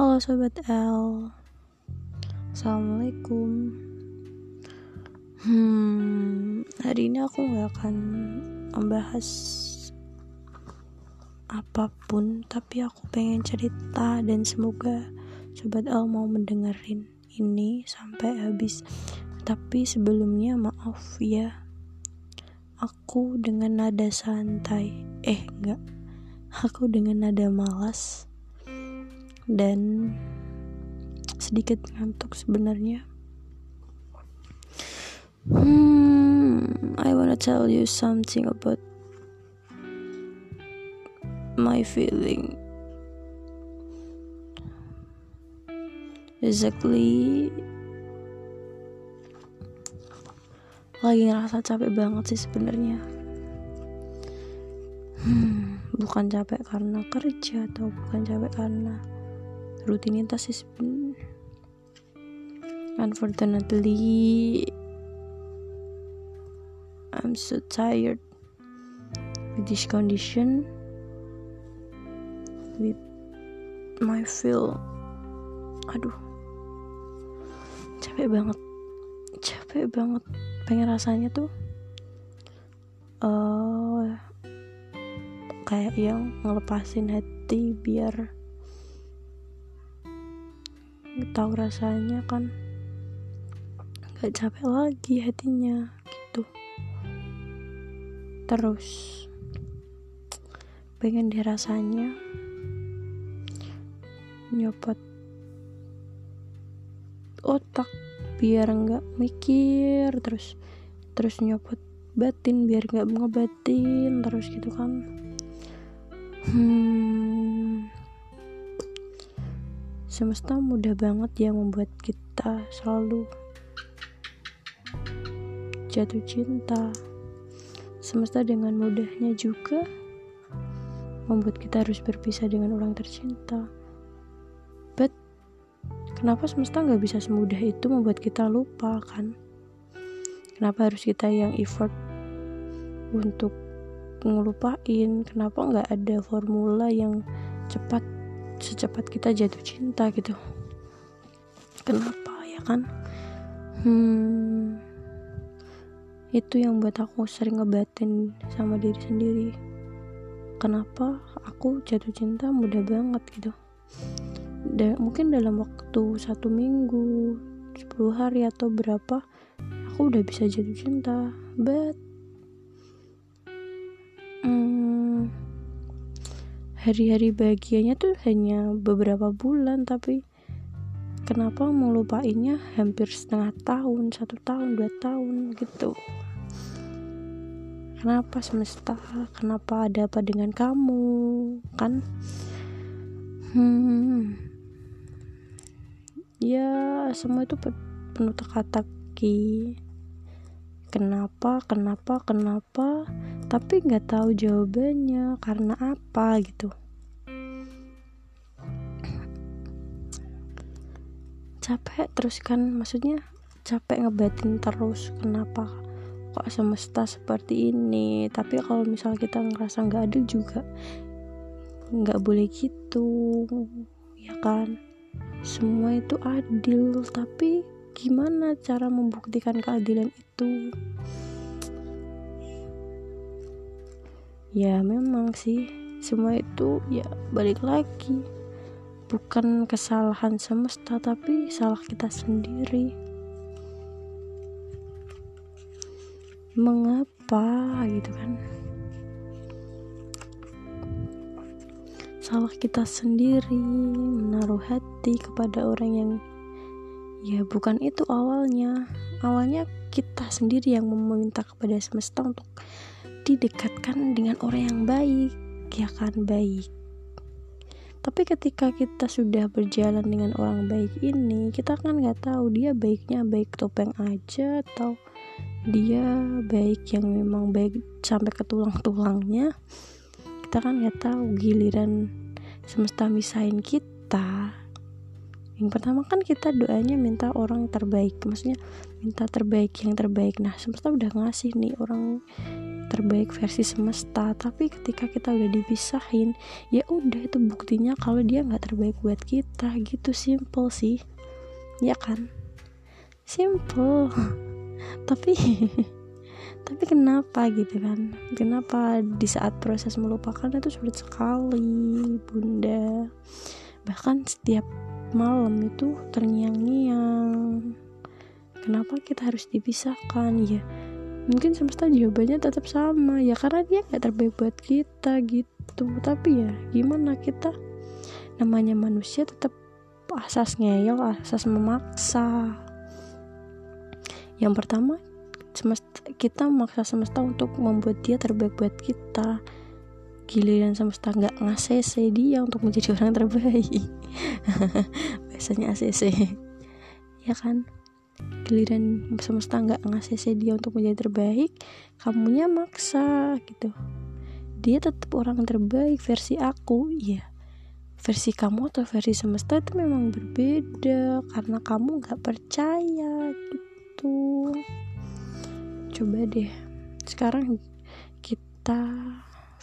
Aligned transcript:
Halo 0.00 0.16
Sobat 0.16 0.56
L. 0.64 1.28
Assalamualaikum. 2.56 3.68
Hmm, 5.44 6.64
hari 6.80 7.12
ini 7.12 7.20
aku 7.20 7.44
gak 7.44 7.68
akan 7.76 7.96
membahas 8.72 9.28
apa 11.52 11.92
pun 12.08 12.48
Tapi 12.48 12.80
aku 12.80 13.12
pengen 13.12 13.44
cerita 13.44 14.24
dan 14.24 14.40
semoga 14.40 15.04
Sobat 15.52 15.84
L 15.84 16.08
mau 16.08 16.24
mendengarin 16.24 17.04
ini 17.36 17.84
sampai 17.84 18.40
habis. 18.40 18.80
Tapi 19.44 19.84
sebelumnya 19.84 20.56
maaf 20.56 21.20
ya 21.20 21.60
Aku 22.80 23.36
dengan 23.36 23.84
nada 23.84 24.08
santai. 24.08 24.96
Eh 25.20 25.44
enggak 25.60 25.84
Aku 26.64 26.88
dengan 26.88 27.28
nada 27.28 27.52
malas 27.52 28.29
dan 29.50 30.10
sedikit 31.42 31.82
ngantuk 31.98 32.38
sebenarnya. 32.38 33.02
Hmm, 35.50 36.94
I 37.00 37.10
wanna 37.10 37.34
tell 37.34 37.66
you 37.66 37.88
something 37.88 38.46
about 38.46 38.78
my 41.58 41.82
feeling. 41.82 42.54
Exactly 46.40 47.50
lagi 51.00 51.32
ngerasa 51.32 51.64
capek 51.64 51.96
banget 51.96 52.36
sih 52.36 52.44
sebenarnya. 52.44 53.00
Hmm, 55.24 55.80
bukan 55.96 56.28
capek 56.28 56.60
karena 56.60 57.00
kerja 57.08 57.64
atau 57.72 57.88
bukan 57.88 58.20
capek 58.24 58.52
karena 58.52 59.00
rutinitas 59.86 60.48
sih 60.48 60.56
sebenarnya 60.64 61.16
unfortunately 63.00 64.64
I'm 67.16 67.34
so 67.34 67.60
tired 67.72 68.20
with 69.56 69.66
this 69.66 69.84
condition 69.88 70.64
with 72.80 72.96
my 74.00 74.24
feel 74.24 74.80
aduh 75.92 76.16
capek 78.00 78.28
banget 78.32 78.58
capek 79.44 79.84
banget 79.92 80.22
pengen 80.64 80.88
rasanya 80.88 81.28
tuh 81.32 81.50
uh, 83.20 84.08
kayak 85.68 85.94
yang 85.94 86.32
ngelepasin 86.40 87.12
hati 87.12 87.76
biar 87.76 88.32
tahu 91.32 91.56
rasanya 91.56 92.24
kan. 92.24 92.48
Gak 94.20 94.36
capek 94.36 94.64
lagi 94.68 95.20
hatinya 95.20 95.92
gitu. 96.08 96.42
Terus 98.48 98.86
pengen 101.00 101.32
dirasanya. 101.32 102.12
Nyopot 104.50 104.98
otak 107.40 107.88
biar 108.36 108.68
nggak 108.68 109.04
mikir 109.16 110.12
terus 110.20 110.56
terus 111.16 111.40
nyopot 111.40 111.80
batin 112.12 112.68
biar 112.68 112.84
nggak 112.84 113.08
ngebatin 113.08 114.20
terus 114.24 114.48
gitu 114.52 114.68
kan. 114.72 115.06
Hmm 116.48 117.19
Semesta 120.20 120.60
mudah 120.60 120.92
banget 120.92 121.48
yang 121.48 121.56
membuat 121.56 121.88
kita 122.04 122.60
selalu 122.68 123.24
jatuh 125.88 126.20
cinta. 126.28 126.92
Semesta 128.04 128.44
dengan 128.44 128.76
mudahnya 128.76 129.32
juga 129.32 129.80
membuat 131.24 131.56
kita 131.56 131.80
harus 131.80 132.04
berpisah 132.04 132.52
dengan 132.52 132.76
orang 132.76 132.92
tercinta. 132.92 133.64
But 134.92 135.08
kenapa 136.20 136.44
semesta 136.44 136.84
nggak 136.84 137.00
bisa 137.00 137.16
semudah 137.16 137.56
itu 137.56 137.88
membuat 137.88 138.20
kita 138.20 138.44
lupa 138.44 139.00
kan? 139.00 139.32
Kenapa 140.52 140.92
harus 140.92 141.00
kita 141.00 141.32
yang 141.32 141.56
effort 141.56 141.96
untuk 143.16 143.56
ngelupain? 144.20 145.24
Kenapa 145.24 145.64
nggak 145.64 145.88
ada 145.88 146.20
formula 146.20 146.92
yang 146.92 147.24
cepat 147.72 148.19
secepat 148.60 149.08
kita 149.08 149.32
jatuh 149.32 149.62
cinta 149.64 150.12
gitu. 150.12 150.36
Kenapa 151.82 152.44
ya 152.44 152.60
kan? 152.62 152.84
Hmm 153.80 154.90
itu 156.30 156.62
yang 156.62 156.78
buat 156.78 156.94
aku 156.94 157.26
sering 157.26 157.58
ngebatin 157.58 158.30
sama 158.54 158.78
diri 158.78 158.98
sendiri. 159.02 159.50
Kenapa 160.62 161.18
aku 161.42 161.82
jatuh 161.82 162.14
cinta 162.14 162.54
mudah 162.54 162.86
banget 162.86 163.22
gitu? 163.34 163.50
Dan 164.62 164.94
mungkin 165.02 165.34
dalam 165.34 165.58
waktu 165.58 166.20
satu 166.22 166.46
minggu 166.46 167.34
10 167.74 168.14
hari 168.14 168.46
atau 168.46 168.70
berapa 168.70 169.26
aku 169.90 170.00
udah 170.06 170.22
bisa 170.22 170.46
jatuh 170.46 170.76
cinta. 170.76 171.34
But 171.58 171.98
hari-hari 176.80 177.28
bahagianya 177.28 177.92
tuh 177.92 178.16
hanya 178.24 178.72
beberapa 178.72 179.28
bulan 179.36 179.84
tapi 179.84 180.24
kenapa 181.28 181.68
melupainnya 181.68 182.56
hampir 182.80 183.04
setengah 183.04 183.52
tahun 183.68 184.08
satu 184.16 184.40
tahun 184.40 184.80
dua 184.80 184.88
tahun 184.96 185.52
gitu? 185.60 185.92
Kenapa 188.00 188.40
semesta? 188.40 188.96
Kenapa 189.36 189.92
ada 189.92 190.08
apa 190.08 190.24
dengan 190.24 190.56
kamu? 190.56 191.04
Kan? 191.76 192.00
Hmm. 193.52 194.40
Ya 196.40 197.12
semua 197.12 197.44
itu 197.44 197.60
penuh 198.16 198.32
teka-teki 198.32 199.76
kenapa 200.90 201.62
kenapa 201.70 202.18
kenapa 202.26 203.06
tapi 203.46 203.78
nggak 203.86 204.10
tahu 204.10 204.34
jawabannya 204.34 205.38
karena 205.38 205.78
apa 205.78 206.42
gitu. 206.42 206.74
Capek 211.62 212.10
terus 212.18 212.42
kan 212.42 212.74
maksudnya 212.74 213.22
capek 213.62 214.02
ngebatin 214.02 214.58
terus 214.58 215.14
kenapa 215.22 215.70
kok 216.34 216.50
semesta 216.50 217.06
seperti 217.06 217.70
ini. 217.70 218.26
Tapi 218.26 218.58
kalau 218.58 218.82
misal 218.82 219.14
kita 219.14 219.38
ngerasa 219.38 219.86
nggak 219.86 220.10
adil 220.10 220.26
juga 220.26 220.66
nggak 221.94 222.18
boleh 222.22 222.50
gitu 222.50 223.46
ya 224.18 224.34
kan? 224.42 224.74
Semua 225.46 226.02
itu 226.02 226.18
adil 226.26 226.98
tapi 227.14 227.79
gimana 228.00 228.56
cara 228.56 228.88
membuktikan 228.88 229.60
keadilan 229.60 230.08
itu? 230.08 230.72
Ya 234.56 234.80
memang 234.80 235.36
sih. 235.36 235.68
Semua 236.00 236.40
itu 236.40 236.80
ya 236.88 237.04
balik 237.36 237.60
lagi. 237.60 238.24
Bukan 239.04 239.68
kesalahan 239.68 240.40
semesta 240.40 240.96
tapi 240.96 241.52
salah 241.52 241.76
kita 241.84 242.08
sendiri. 242.08 242.96
Mengapa 246.56 247.84
gitu 247.84 248.10
kan? 248.16 248.40
Salah 252.24 252.54
kita 252.56 252.88
sendiri 252.88 253.60
menaruh 253.60 254.62
hati 254.64 255.20
kepada 255.20 255.68
orang 255.68 255.92
yang 255.92 256.12
ya 257.24 257.44
bukan 257.44 257.76
itu 257.80 258.04
awalnya. 258.08 258.88
Awalnya 259.20 259.68
kita 259.92 260.32
sendiri 260.32 260.72
yang 260.76 260.88
meminta 260.88 261.44
kepada 261.44 261.76
semesta 261.76 262.24
untuk 262.24 262.48
didekatkan 263.28 264.16
dengan 264.16 264.40
orang 264.40 264.62
yang 264.64 264.80
baik 264.88 265.32
ya 265.76 265.88
kan? 265.92 266.12
Baik. 266.24 266.68
Tapi 268.00 268.24
ketika 268.24 268.72
kita 268.72 269.12
sudah 269.12 269.52
berjalan 269.52 270.00
dengan 270.00 270.32
orang 270.40 270.72
baik 270.72 271.04
ini 271.04 271.52
kita 271.52 271.76
kan 271.76 272.00
nggak 272.00 272.24
tahu 272.24 272.48
dia 272.48 272.72
baiknya 272.72 273.28
baik 273.28 273.52
topeng 273.60 273.92
aja 274.00 274.64
atau 274.64 274.96
dia 275.68 276.16
baik 276.48 276.88
yang 276.96 277.04
memang 277.04 277.52
baik 277.52 277.76
sampai 278.00 278.32
ke 278.32 278.40
tulang-tulangnya. 278.48 279.52
Kita 280.48 280.64
kan 280.64 280.80
nggak 280.80 280.96
tahu 281.04 281.36
giliran 281.36 282.08
semesta 282.64 283.12
misahin 283.12 283.60
kita 283.60 284.59
yang 285.60 285.68
pertama 285.68 286.00
kan 286.08 286.24
kita 286.24 286.56
doanya 286.56 286.96
minta 286.96 287.28
orang 287.36 287.68
terbaik 287.68 288.16
maksudnya 288.24 288.56
minta 289.04 289.28
terbaik 289.28 289.76
yang 289.84 289.92
terbaik. 289.92 290.40
Nah 290.40 290.56
semesta 290.56 290.88
udah 290.88 291.12
ngasih 291.12 291.52
nih 291.52 291.76
orang 291.76 292.24
terbaik 292.88 293.28
versi 293.36 293.60
semesta 293.60 294.32
tapi 294.32 294.72
ketika 294.72 295.04
kita 295.04 295.36
udah 295.36 295.52
dipisahin 295.52 296.32
ya 296.72 296.80
udah 296.88 297.28
itu 297.28 297.36
buktinya 297.36 297.92
kalau 298.00 298.24
dia 298.24 298.40
nggak 298.40 298.72
terbaik 298.72 298.96
buat 299.04 299.20
kita. 299.20 299.76
Gitu 299.84 300.16
simple 300.16 300.72
sih. 300.72 301.04
Ya 301.84 301.92
kan? 301.92 302.32
Simple. 303.28 304.08
Tapi 305.08 305.36
tapi 306.66 306.82
kenapa 306.88 307.52
gitu 307.52 307.82
kan? 307.84 308.16
Kenapa 308.32 309.04
di 309.04 309.28
saat 309.28 309.60
proses 309.60 310.00
melupakan 310.00 310.48
itu 310.48 310.72
sulit 310.72 310.96
sekali 310.96 312.16
bunda? 312.24 313.10
Bahkan 313.84 314.24
setiap 314.24 314.64
malam 315.12 315.58
itu 315.66 315.96
terngiang-ngiang. 316.14 317.74
Kenapa 318.60 318.94
kita 319.00 319.32
harus 319.32 319.48
dipisahkan? 319.48 320.36
Ya 320.44 320.62
mungkin 321.30 321.54
semesta 321.54 321.86
jawabannya 321.88 322.42
tetap 322.42 322.66
sama. 322.66 323.22
Ya 323.22 323.34
karena 323.34 323.64
dia 323.66 323.80
nggak 323.86 324.02
terbaik 324.02 324.32
buat 324.36 324.56
kita 324.60 325.22
gitu. 325.26 325.84
Tapi 326.04 326.30
ya 326.46 326.50
gimana 326.74 327.16
kita? 327.18 327.54
Namanya 328.38 328.76
manusia 328.76 329.26
tetap 329.26 329.52
asas 330.10 330.58
ngeyel 330.58 330.98
asas 330.98 331.46
memaksa. 331.46 332.56
Yang 334.40 334.54
pertama 334.64 334.94
semesta 335.54 336.00
kita 336.16 336.48
memaksa 336.48 336.82
semesta 336.82 337.20
untuk 337.20 337.52
membuat 337.58 338.00
dia 338.02 338.16
terbaik 338.16 338.56
buat 338.58 338.74
kita 338.80 339.42
giliran 340.30 340.78
semesta 340.78 341.10
nggak 341.10 341.42
ngasih 341.42 341.82
dia 342.14 342.38
untuk 342.38 342.62
menjadi 342.62 342.92
orang 342.94 343.10
terbaik. 343.18 343.82
Biasanya 345.34 345.74
ACC 345.74 346.14
ya 347.26 347.34
kan? 347.34 347.66
Giliran 348.46 349.18
semesta 349.18 349.58
nggak 349.58 349.82
ngasih 349.82 350.38
dia 350.38 350.54
untuk 350.54 350.78
menjadi 350.78 351.10
terbaik 351.10 351.50
kamunya 351.98 352.46
maksa 352.46 353.34
gitu. 353.42 353.74
Dia 354.62 354.78
tetap 354.78 355.10
orang 355.18 355.42
terbaik 355.42 355.98
versi 355.98 356.38
aku. 356.38 356.94
Ya 356.94 357.26
versi 358.00 358.32
kamu 358.32 358.72
atau 358.72 358.84
versi 358.88 359.12
semesta 359.12 359.60
itu 359.60 359.76
memang 359.76 360.08
berbeda 360.08 361.20
karena 361.36 361.58
kamu 361.60 362.00
nggak 362.00 362.20
percaya 362.24 363.12
gitu. 363.36 364.48
Coba 365.92 366.18
deh. 366.24 366.48
Sekarang 367.04 367.60
kita 368.24 368.80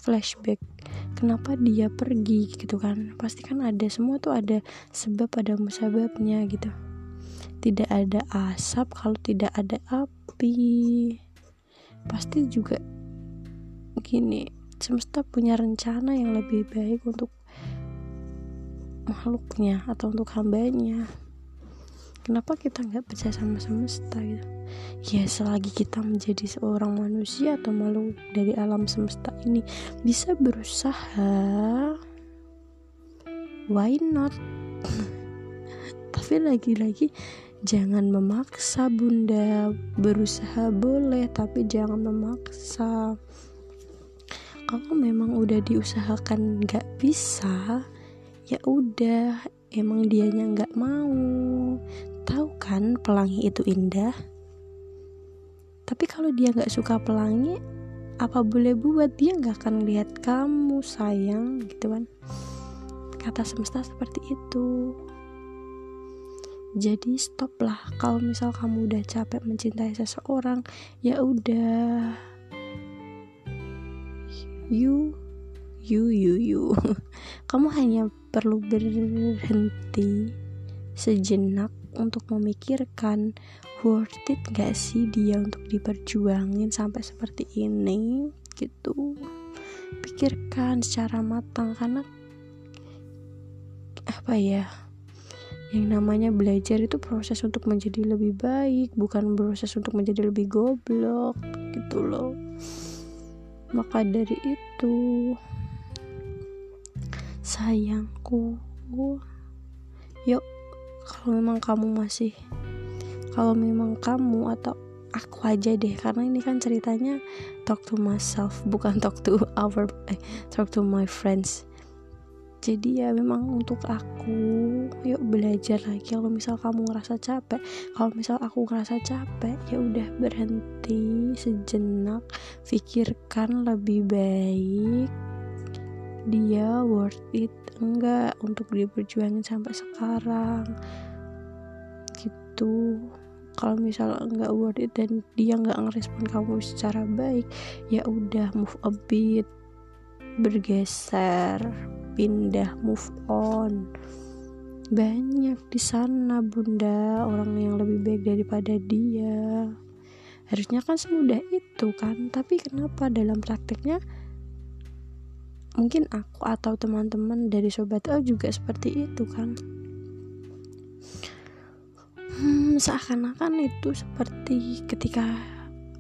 flashback 0.08 0.64
kenapa 1.20 1.60
dia 1.60 1.92
pergi 1.92 2.48
gitu 2.48 2.80
kan. 2.80 3.20
Pasti 3.20 3.44
kan 3.44 3.60
ada 3.60 3.84
semua 3.92 4.24
tuh 4.24 4.32
ada 4.32 4.64
sebab 4.96 5.28
ada 5.36 5.60
musababnya 5.60 6.48
gitu. 6.48 6.72
Tidak 7.60 7.92
ada 7.92 8.24
asap 8.32 8.88
kalau 8.96 9.20
tidak 9.20 9.52
ada 9.60 9.84
api. 9.92 11.20
Pasti 12.08 12.48
juga 12.48 12.80
gini 14.08 14.48
semesta 14.80 15.20
punya 15.20 15.60
rencana 15.60 16.16
yang 16.16 16.32
lebih 16.32 16.64
baik 16.72 17.04
untuk 17.04 17.28
makhluknya 19.04 19.84
atau 19.92 20.16
untuk 20.16 20.32
hambanya. 20.40 21.04
Kenapa 22.24 22.56
kita 22.56 22.88
nggak 22.88 23.04
percaya 23.12 23.36
sama 23.36 23.60
semesta 23.60 24.24
gitu 24.24 24.57
ya 25.08 25.24
selagi 25.24 25.72
kita 25.72 26.04
menjadi 26.04 26.44
seorang 26.50 27.00
manusia 27.00 27.56
atau 27.56 27.72
makhluk 27.72 28.18
dari 28.36 28.52
alam 28.60 28.90
semesta 28.90 29.32
ini 29.48 29.64
bisa 30.04 30.36
berusaha. 30.36 31.32
Why 33.68 34.00
not? 34.00 34.36
Tapi 36.16 36.44
lagi-lagi 36.44 37.08
jangan 37.64 38.12
memaksa 38.12 38.92
bunda. 38.92 39.72
Berusaha 39.96 40.72
boleh 40.72 41.32
tapi 41.32 41.64
jangan 41.68 42.04
memaksa. 42.04 43.16
Kalau 44.68 44.94
memang 44.96 45.40
udah 45.40 45.64
diusahakan 45.64 46.64
nggak 46.68 46.84
bisa 47.00 47.84
ya 48.48 48.60
udah. 48.68 49.40
Emang 49.72 50.08
dianya 50.08 50.48
nggak 50.52 50.74
mau. 50.80 51.12
Tahu 52.28 52.48
kan 52.60 52.96
pelangi 53.00 53.48
itu 53.48 53.64
indah 53.68 54.16
tapi 55.88 56.04
kalau 56.04 56.36
dia 56.36 56.52
nggak 56.52 56.68
suka 56.68 57.00
pelangi 57.00 57.56
apa 58.20 58.44
boleh 58.44 58.76
buat? 58.76 59.16
Dia 59.16 59.40
nggak 59.40 59.64
akan 59.64 59.88
lihat 59.88 60.10
kamu 60.20 60.84
sayang 60.84 61.64
gitu 61.64 61.96
kan? 61.96 62.04
Kata 63.16 63.48
semesta 63.48 63.80
seperti 63.86 64.20
itu. 64.28 64.92
Jadi 66.76 67.16
stop 67.16 67.56
lah 67.64 67.80
kalau 67.96 68.20
misal 68.20 68.52
kamu 68.52 68.92
udah 68.92 69.02
capek 69.08 69.42
mencintai 69.48 69.96
seseorang 69.96 70.60
ya 71.00 71.24
udah. 71.24 72.20
You 74.68 75.16
you 75.80 76.12
you 76.12 76.36
you. 76.36 76.64
Kamu 77.50 77.72
hanya 77.72 78.12
perlu 78.36 78.60
berhenti 78.60 80.36
sejenak 80.92 81.72
untuk 81.96 82.28
memikirkan 82.28 83.32
worth 83.86 84.18
it 84.32 84.42
gak 84.54 84.74
sih 84.74 85.06
dia 85.10 85.38
untuk 85.38 85.66
diperjuangin 85.70 86.74
sampai 86.74 87.06
seperti 87.06 87.46
ini 87.58 88.32
gitu? 88.58 89.14
Pikirkan 90.02 90.82
secara 90.82 91.22
matang 91.22 91.78
karena 91.78 92.02
apa 94.08 94.34
ya 94.40 94.66
yang 95.76 95.92
namanya 95.92 96.32
belajar 96.32 96.80
itu 96.80 96.96
proses 96.96 97.44
untuk 97.44 97.68
menjadi 97.68 98.08
lebih 98.08 98.40
baik 98.40 98.96
bukan 98.96 99.36
proses 99.36 99.76
untuk 99.76 100.00
menjadi 100.00 100.32
lebih 100.32 100.48
goblok 100.48 101.36
gitu 101.76 102.08
loh. 102.08 102.32
Maka 103.76 104.08
dari 104.08 104.40
itu 104.48 104.96
sayangku 107.44 108.60
yuk 110.28 110.44
kalau 111.08 111.40
memang 111.40 111.60
kamu 111.60 111.88
masih 111.92 112.32
kalau 113.38 113.54
memang 113.54 113.94
kamu 114.02 114.50
atau 114.58 114.74
aku 115.14 115.46
aja 115.46 115.78
deh 115.78 115.94
karena 115.94 116.26
ini 116.26 116.42
kan 116.42 116.58
ceritanya 116.58 117.22
talk 117.70 117.86
to 117.86 117.94
myself 117.94 118.66
bukan 118.66 118.98
talk 119.04 119.22
to 119.22 119.38
our 119.54 119.86
eh, 120.10 120.18
talk 120.50 120.74
to 120.74 120.82
my 120.82 121.06
friends. 121.06 121.70
Jadi 122.58 123.06
ya 123.06 123.14
memang 123.14 123.48
untuk 123.62 123.80
aku 123.86 124.34
yuk 125.06 125.22
belajar 125.30 125.78
lagi. 125.86 126.18
Kalau 126.18 126.28
misal 126.28 126.58
kamu 126.58 126.90
ngerasa 126.90 127.16
capek 127.22 127.62
kalau 127.94 128.12
misal 128.18 128.42
aku 128.42 128.66
ngerasa 128.66 128.98
capek 129.06 129.56
ya 129.70 129.78
udah 129.78 130.08
berhenti 130.18 131.32
sejenak. 131.38 132.26
Pikirkan 132.66 133.64
lebih 133.64 134.10
baik 134.10 135.10
dia 136.28 136.82
worth 136.82 137.22
it. 137.32 137.54
Enggak 137.78 138.34
untuk 138.42 138.68
diperjuangin 138.74 139.46
sampai 139.46 139.72
sekarang. 139.78 140.66
Gitu 142.18 142.98
kalau 143.58 143.76
misal 143.76 144.14
enggak 144.22 144.54
worth 144.54 144.78
it 144.78 144.94
dan 144.94 145.26
dia 145.34 145.58
nggak 145.58 145.76
ngerespon 145.76 146.24
kamu 146.30 146.62
secara 146.62 147.04
baik 147.04 147.50
ya 147.90 148.06
udah 148.06 148.54
move 148.54 148.78
a 148.86 148.94
bit 149.10 149.50
bergeser 150.38 151.58
pindah 152.14 152.78
move 152.82 153.10
on. 153.30 153.90
Banyak 154.88 155.60
di 155.68 155.80
sana 155.82 156.40
bunda 156.40 157.28
orang 157.28 157.54
yang 157.60 157.76
lebih 157.76 158.00
baik 158.06 158.22
daripada 158.24 158.74
dia. 158.80 159.68
Harusnya 160.48 160.80
kan 160.80 160.96
semudah 160.96 161.44
itu 161.52 161.92
kan 162.00 162.32
tapi 162.32 162.56
kenapa 162.62 163.12
dalam 163.12 163.44
prakteknya 163.44 164.00
mungkin 165.78 166.10
aku 166.10 166.42
atau 166.42 166.74
teman-teman 166.74 167.54
dari 167.54 167.70
sobat 167.70 168.10
O 168.10 168.18
juga 168.24 168.50
seperti 168.50 169.06
itu 169.06 169.28
kan 169.30 169.54
hmm, 172.38 172.78
seakan-akan 172.78 173.66
itu 173.66 173.90
seperti 173.98 174.86
ketika 174.86 175.26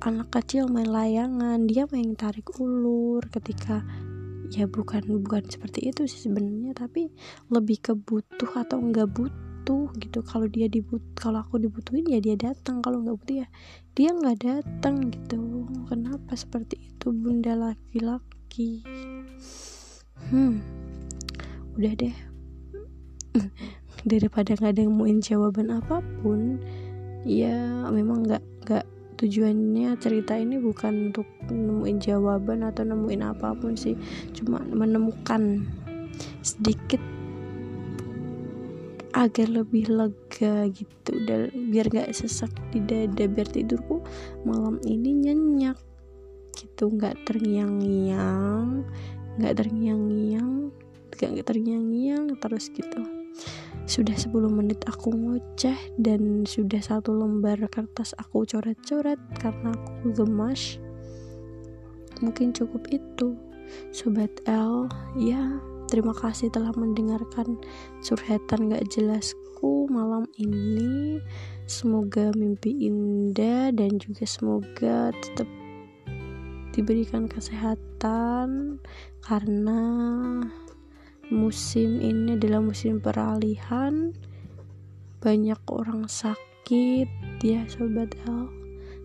anak 0.06 0.30
kecil 0.30 0.70
main 0.70 0.88
layangan 0.88 1.66
dia 1.66 1.90
main 1.90 2.14
tarik 2.14 2.46
ulur 2.62 3.26
ketika 3.34 3.82
ya 4.54 4.70
bukan 4.70 5.04
bukan 5.26 5.44
seperti 5.50 5.90
itu 5.90 6.06
sih 6.06 6.30
sebenarnya 6.30 6.78
tapi 6.78 7.10
lebih 7.50 7.82
ke 7.82 7.94
butuh 7.98 8.64
atau 8.64 8.80
enggak 8.80 9.10
butuh 9.12 9.92
gitu. 10.00 10.24
Kalau 10.24 10.48
dia 10.48 10.72
dibut 10.72 11.04
kalau 11.18 11.44
aku 11.44 11.60
dibutuhin 11.60 12.08
ya 12.08 12.24
dia 12.24 12.40
datang. 12.40 12.80
Kalau 12.80 13.04
nggak 13.04 13.18
butuh 13.20 13.36
ya 13.44 13.48
dia 13.98 14.16
nggak 14.16 14.38
datang 14.40 15.12
gitu. 15.12 15.68
Kenapa 15.92 16.38
seperti 16.38 16.80
itu 16.80 17.12
bunda 17.12 17.58
laki-laki? 17.58 18.88
Hmm 20.32 20.64
udah 21.78 21.94
deh 21.94 22.16
daripada 24.08 24.56
nggak 24.56 24.72
ada 24.74 24.82
yang 24.88 24.96
mauin 24.96 25.20
jawaban 25.20 25.70
apa 25.70 26.00
pun 26.24 26.58
ya 27.28 27.88
memang 27.92 28.24
nggak 28.24 28.44
nggak 28.64 28.86
tujuannya 29.18 29.98
cerita 30.00 30.38
ini 30.38 30.62
bukan 30.62 31.12
untuk 31.12 31.28
nemuin 31.50 31.98
jawaban 32.00 32.64
atau 32.64 32.86
nemuin 32.86 33.24
apa 33.26 33.58
pun 33.58 33.74
sih 33.74 33.98
cuma 34.32 34.62
menemukan 34.64 35.66
sedikit 36.46 37.02
agar 39.18 39.50
lebih 39.50 39.90
lega 39.90 40.70
gitu 40.70 41.12
dan 41.26 41.50
biar 41.74 41.90
gak 41.90 42.14
sesak 42.14 42.54
di 42.70 42.78
dada 42.86 43.26
biar 43.26 43.50
tidurku 43.50 44.06
malam 44.46 44.78
ini 44.86 45.26
nyenyak 45.26 45.74
gitu 46.54 46.94
nggak 46.94 47.18
terngiang-ngiang 47.26 48.86
nggak 49.42 49.54
terngiang-ngiang 49.58 50.70
nggak 51.18 51.46
terngiang-ngiang 51.50 52.38
terus 52.38 52.70
gitu 52.70 53.02
sudah 53.88 54.14
10 54.20 54.36
menit 54.52 54.84
aku 54.84 55.16
ngoceh 55.16 55.80
dan 55.96 56.44
sudah 56.44 56.84
satu 56.84 57.16
lembar 57.16 57.56
kertas 57.72 58.12
aku 58.20 58.44
coret-coret 58.44 59.16
karena 59.40 59.72
aku 59.72 60.12
gemas. 60.12 60.76
Mungkin 62.20 62.52
cukup 62.52 62.84
itu 62.92 63.40
sobat 63.96 64.30
L. 64.44 64.92
Ya 65.16 65.40
terima 65.88 66.12
kasih 66.12 66.52
telah 66.52 66.76
mendengarkan 66.76 67.56
surhatan 68.04 68.76
gak 68.76 68.84
jelasku 68.92 69.88
malam 69.88 70.28
ini. 70.36 71.24
Semoga 71.64 72.36
mimpi 72.36 72.92
indah 72.92 73.72
dan 73.72 74.04
juga 74.04 74.28
semoga 74.28 75.16
tetap 75.16 75.48
diberikan 76.76 77.26
kesehatan 77.26 78.78
karena 79.24 79.82
musim 81.34 82.00
ini 82.00 82.36
adalah 82.36 82.64
musim 82.64 83.00
peralihan. 83.00 84.16
Banyak 85.20 85.60
orang 85.68 86.06
sakit 86.08 87.10
ya 87.44 87.66
sobat 87.68 88.14
L. 88.30 88.48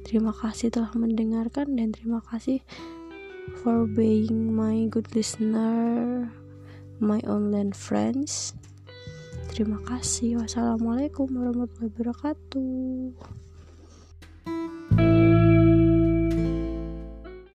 Terima 0.02 0.34
kasih 0.34 0.74
telah 0.74 0.92
mendengarkan 0.98 1.78
dan 1.78 1.94
terima 1.94 2.20
kasih 2.26 2.60
for 3.62 3.86
being 3.86 4.54
my 4.54 4.86
good 4.90 5.06
listener 5.14 6.26
my 7.02 7.18
online 7.26 7.74
friends. 7.74 8.54
Terima 9.50 9.82
kasih. 9.82 10.38
Wassalamualaikum 10.38 11.26
warahmatullahi 11.34 11.90
wabarakatuh 11.90 13.41